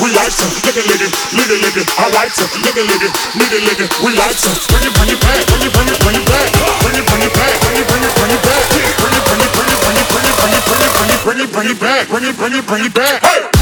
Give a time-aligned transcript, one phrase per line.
[0.00, 1.86] we like to lick it, lick it, lick it, lick it.
[1.96, 3.88] I like to lick it, lick it, lick it, lick it.
[4.04, 6.48] We like to bring it, bring it back, bring it, bring it, bring it back,
[6.84, 9.14] bring it, bring it back, bring it, bring it, bring it back, bring it, bring
[9.16, 11.80] it, bring it, bring it, bring it, bring it, bring it, bring it, bring it
[11.80, 13.22] back, bring it, bring it, bring it back.
[13.24, 13.55] Hey.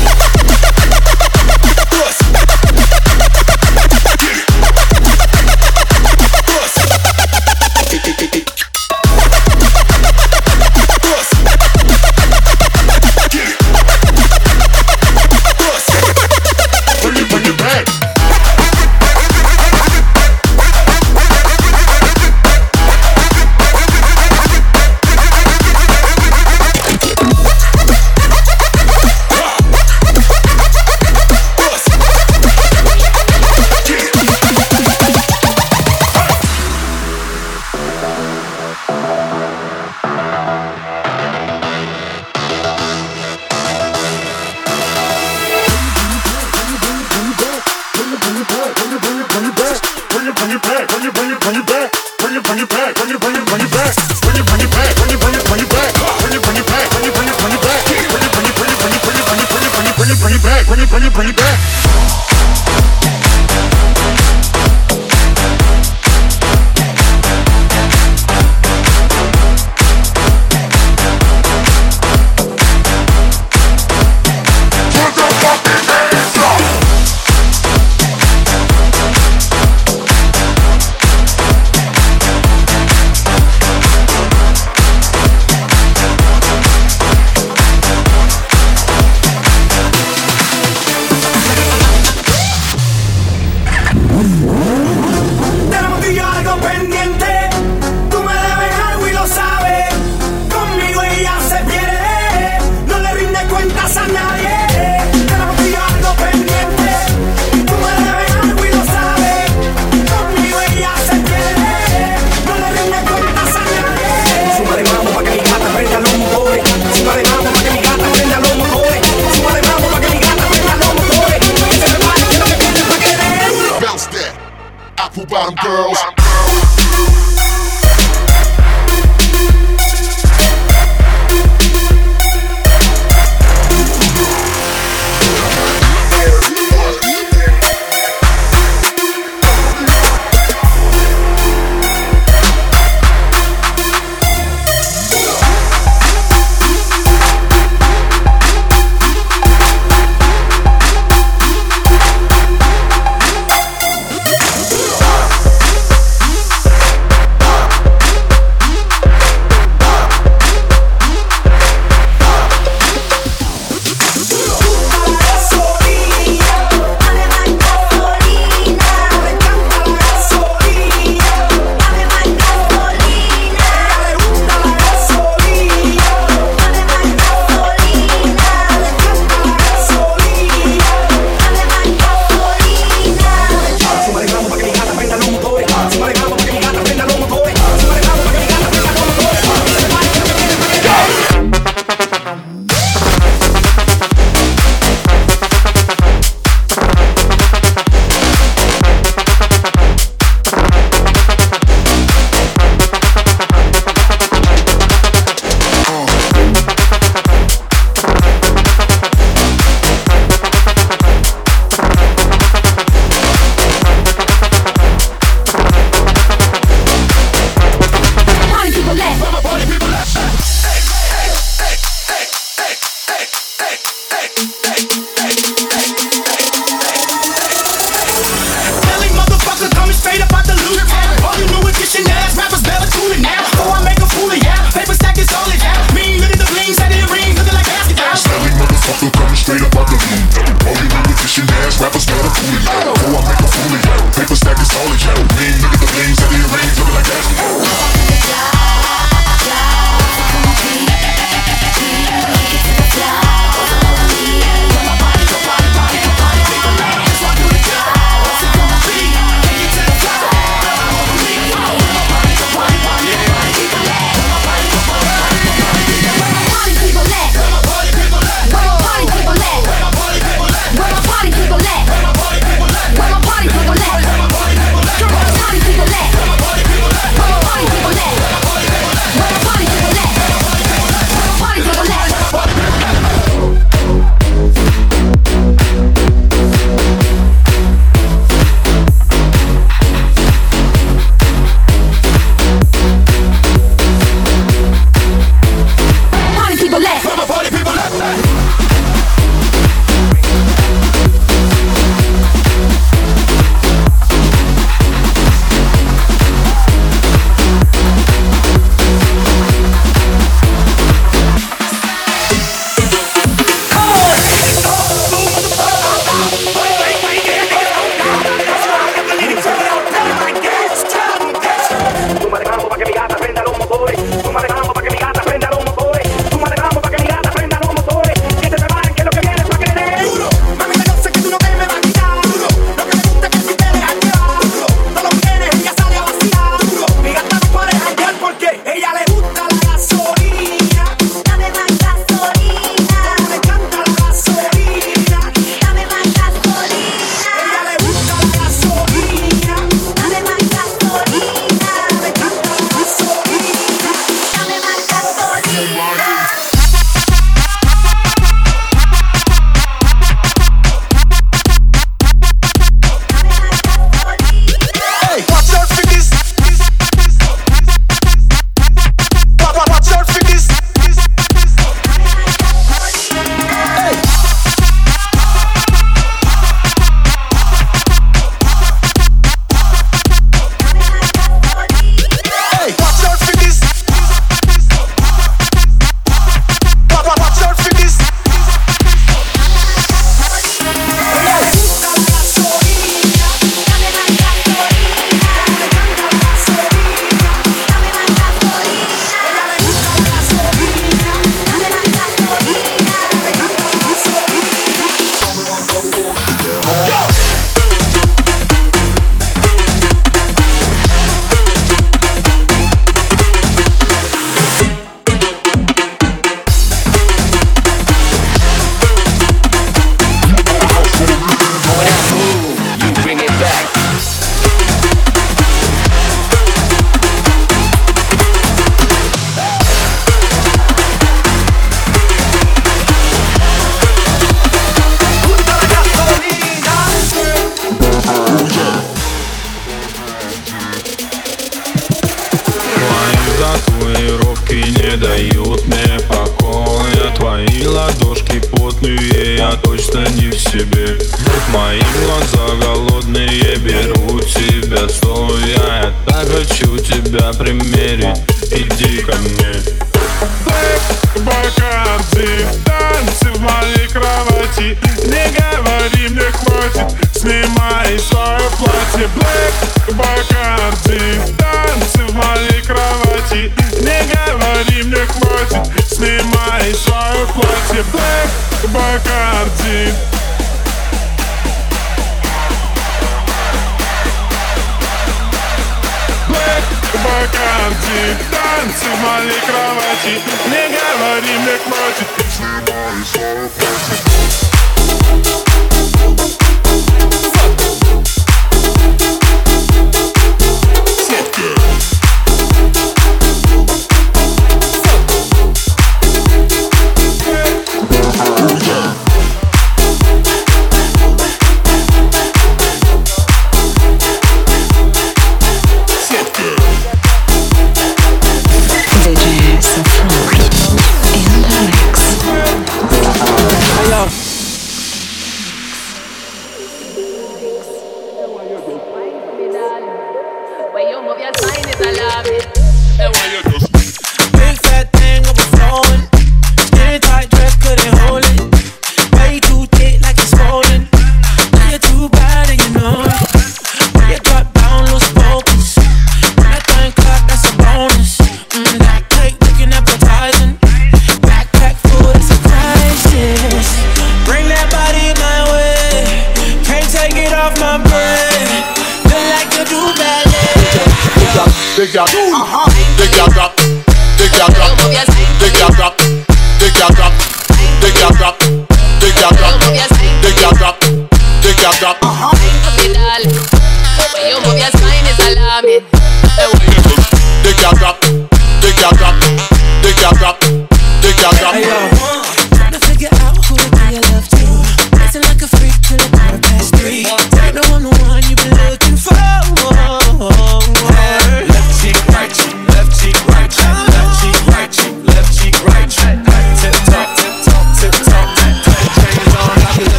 [487.64, 494.13] Рамки, танцы в моей кровати Не говори мне хватит, если мои слова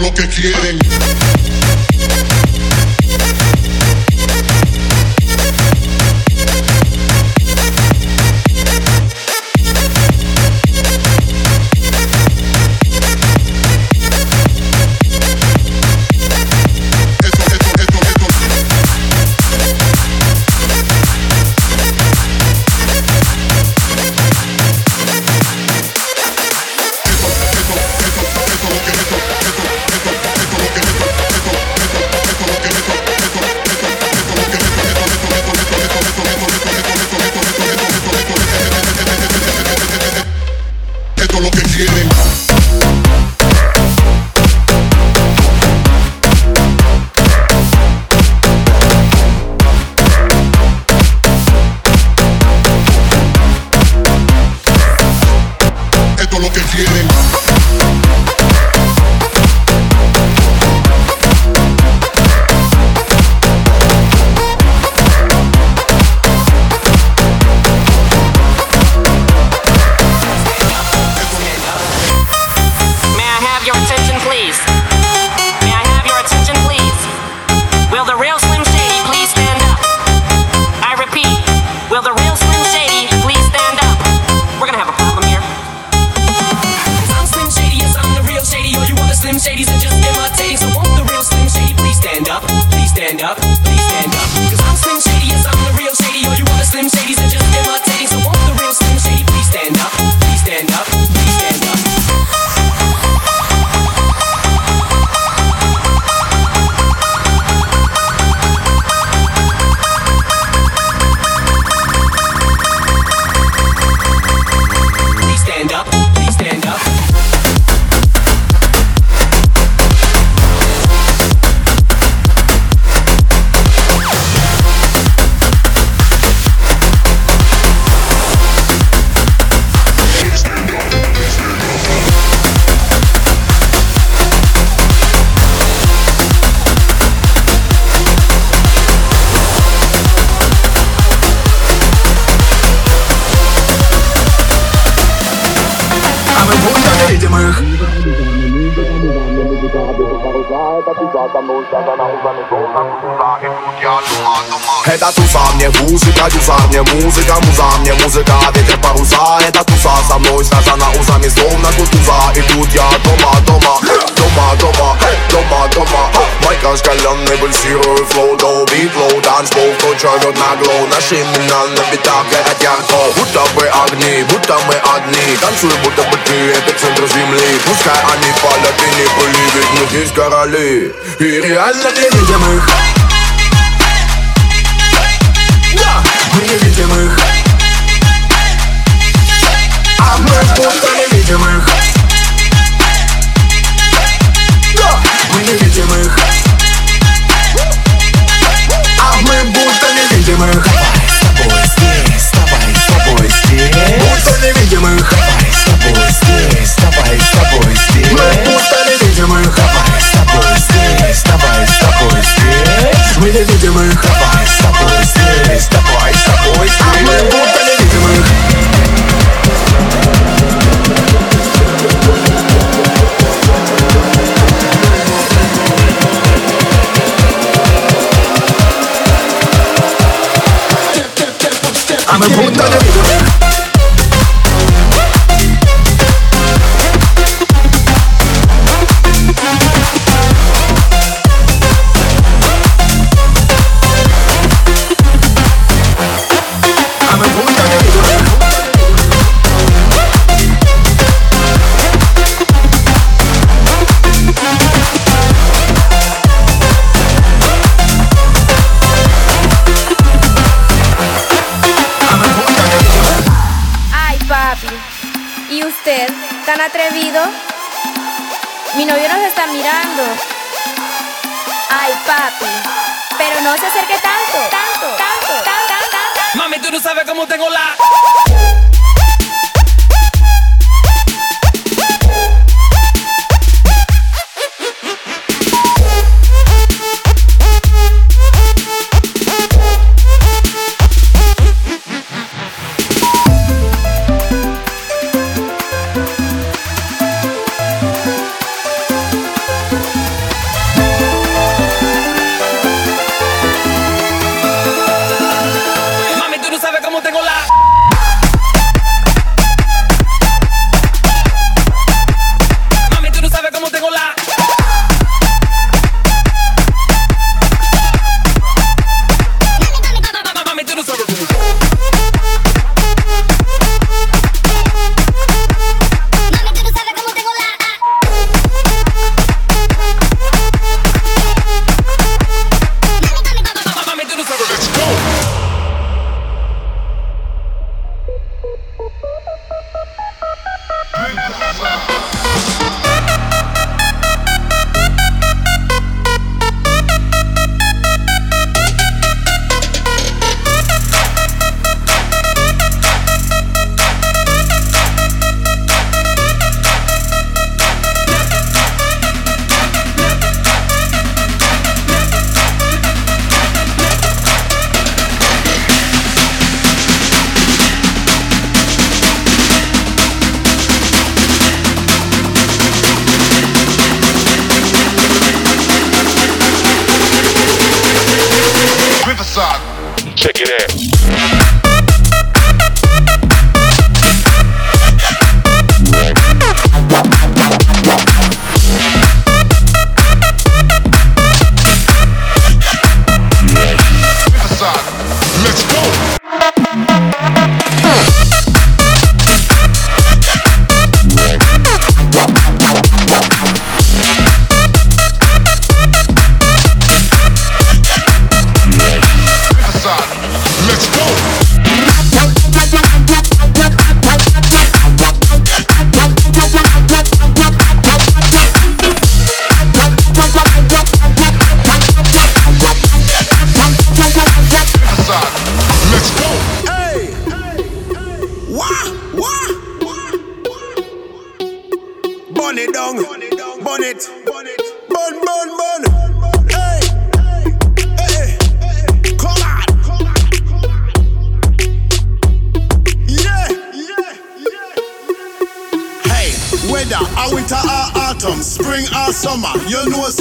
[0.00, 0.78] lo que quieren.
[56.40, 57.49] lo que quieren.
[156.70, 159.90] Мне музыка, муза мне музыка, ветер паруса Это туса.
[160.08, 162.32] Со мной связана узами, словно кутуза.
[162.36, 163.80] И тут я дома, дома,
[164.16, 164.96] дома, дома,
[165.30, 166.10] дома, дома.
[166.44, 171.82] Майка шкаленный, пульсирую флоу, до бит, лоу, танцпол Кто живет на глоу, наши имена на
[171.90, 172.98] битах горят ярко.
[173.16, 175.36] Будто бы огни, будто мы одни.
[175.40, 177.60] Танцуй, будто бы ты эпицентр земли.
[177.66, 180.92] Пускай они палят и не пыли, ведь мы здесь короли.
[181.18, 182.99] И реально не
[186.56, 187.76] видим их Да, мы не
[189.14, 189.60] видим их
[189.98, 191.66] А мы будто не видим их
[194.76, 195.00] Да,
[195.32, 196.18] мы не видим их
[198.98, 203.76] А мы будто не видим их С тобой здесь, давай с тобой здесь.
[204.00, 208.10] Будто не видим их Давай с тобой здесь, давай с тобой здесь.
[208.10, 213.16] Мы будто не видим их Давай с тобой здесь, давай с тобой здесь.
[213.18, 215.89] Мы не видим их Давай с тобой здесь, с тобой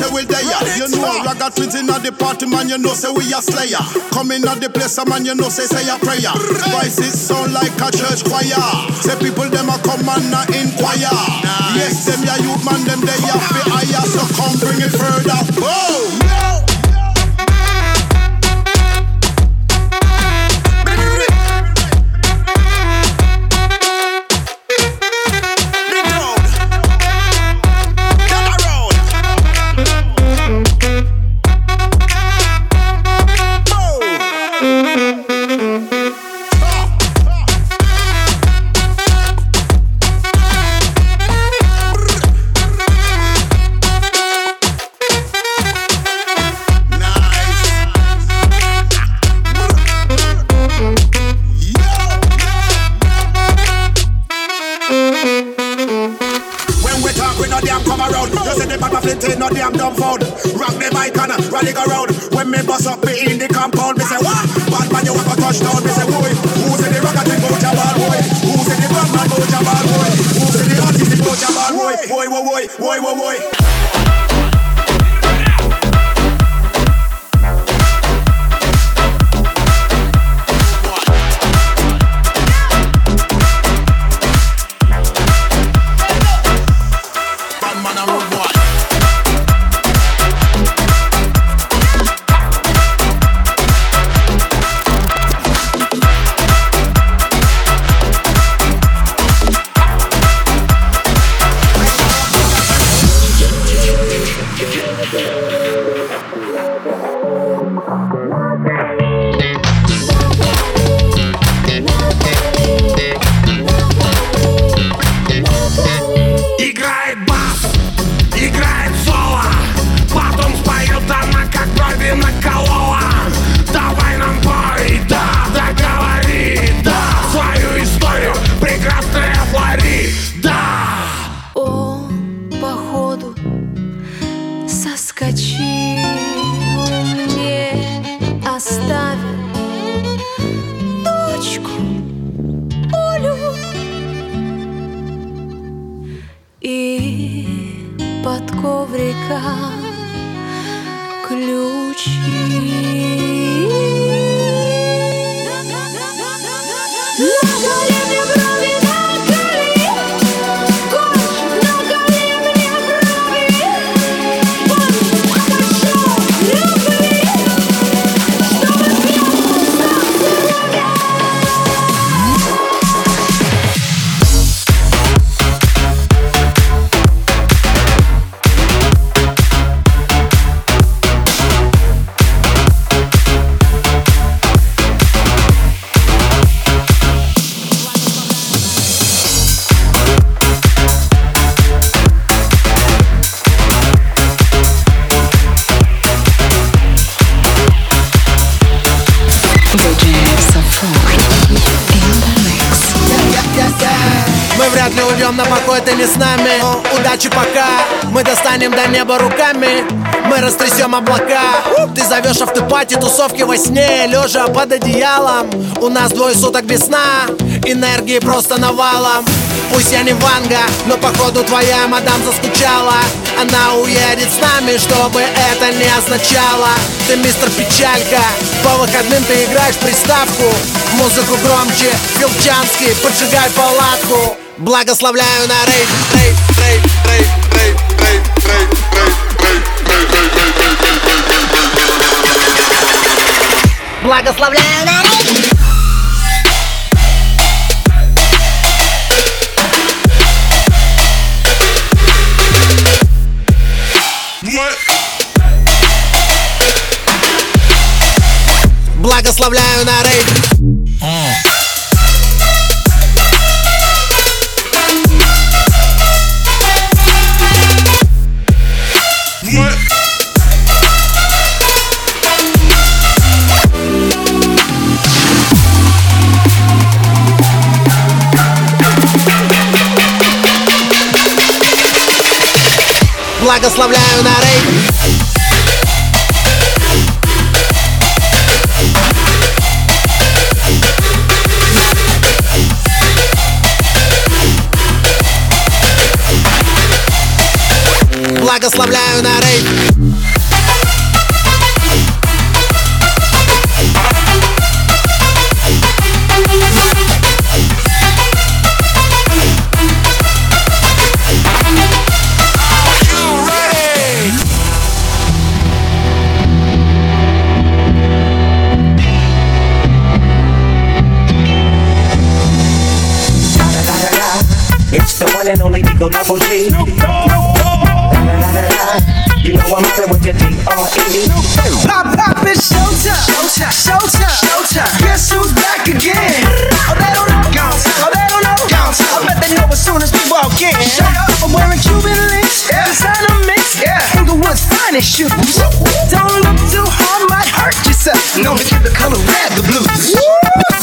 [0.09, 0.41] say we there.
[0.77, 2.69] You know, ragga twins in the party, man.
[2.69, 3.81] You know, say we a slayer.
[4.11, 5.25] Coming at the place, man.
[5.25, 6.33] You know, say say a prayer.
[6.73, 8.65] Voices sound like a church choir.
[9.01, 11.13] Say people them a come and a inquire.
[11.77, 14.05] Yes, them ya youth man, them they a fi higher.
[14.09, 15.39] So come bring it further.
[15.61, 16.18] Whoa.
[57.59, 58.31] No damn come around.
[58.31, 60.23] You say the papa flint ain't no damn dumb phone.
[60.55, 62.11] Rock the mic and uh, rally go round.
[62.31, 64.47] When me bust up me in the compound, me say what?
[64.71, 65.83] Bad man, you want to touchdown?
[65.83, 66.31] Me say boy,
[66.63, 68.19] who's in the rocket your ball boy?
[68.47, 70.11] Who's in the bad man your boy?
[70.39, 71.95] Who's in the artist about your boy?
[72.07, 73.58] Boy, boy, boy, boy, boy, boy.
[207.19, 207.67] Но удачи пока
[208.11, 209.83] Мы достанем до неба руками.
[210.25, 211.63] Мы растрясем облака.
[211.95, 215.49] Ты зовешь автопати, тусовки во сне Лежа под одеялом.
[215.81, 217.25] У нас двое суток без сна
[217.65, 219.25] Энергии просто навалом.
[219.73, 222.95] Пусть я не Ванга, но походу твоя мадам заскучала.
[223.39, 226.69] Она уедет с нами, чтобы это не означало.
[227.07, 228.21] Ты мистер Печалька
[228.63, 230.53] По выходным ты играешь приставку.
[230.93, 238.69] Музыку громче, Филчанский Поджигай палатку Благословляю на рейд, рейд, рейд, рейд, рейд, рейд, рейд,
[239.41, 239.63] рейд,
[244.03, 245.49] Благословляю на рейд.
[258.97, 260.58] Благословляю на рейд
[283.41, 284.65] Благословляю на рейд.
[298.41, 300.08] Благословляю на рейв
[325.49, 326.69] and only Eagle Double G.
[329.41, 331.25] You know I'm out with the D-R-E.
[331.89, 333.17] Pop, pop, it's showtime.
[333.25, 333.73] Showtime.
[333.73, 334.29] Showtime.
[334.45, 334.93] Showtime.
[335.01, 336.45] Guess who's back again?
[336.85, 337.41] Oh, they don't know.
[337.49, 337.81] Bounce.
[337.97, 338.61] Oh, they don't know.
[338.69, 339.01] Bounce.
[339.01, 340.77] I bet they know as soon as we walk in.
[340.85, 341.33] Shut up.
[341.41, 342.69] I'm wearing Cuban links.
[342.69, 342.85] Yeah.
[342.85, 343.81] Designer mix.
[343.81, 344.21] Yeah.
[344.21, 345.33] Inglewood's finest shoes.
[346.13, 348.21] Don't look too hard, might hurt yourself.
[348.37, 350.13] Known to keep the color red, the blues.
[350.13, 350.78] Moon.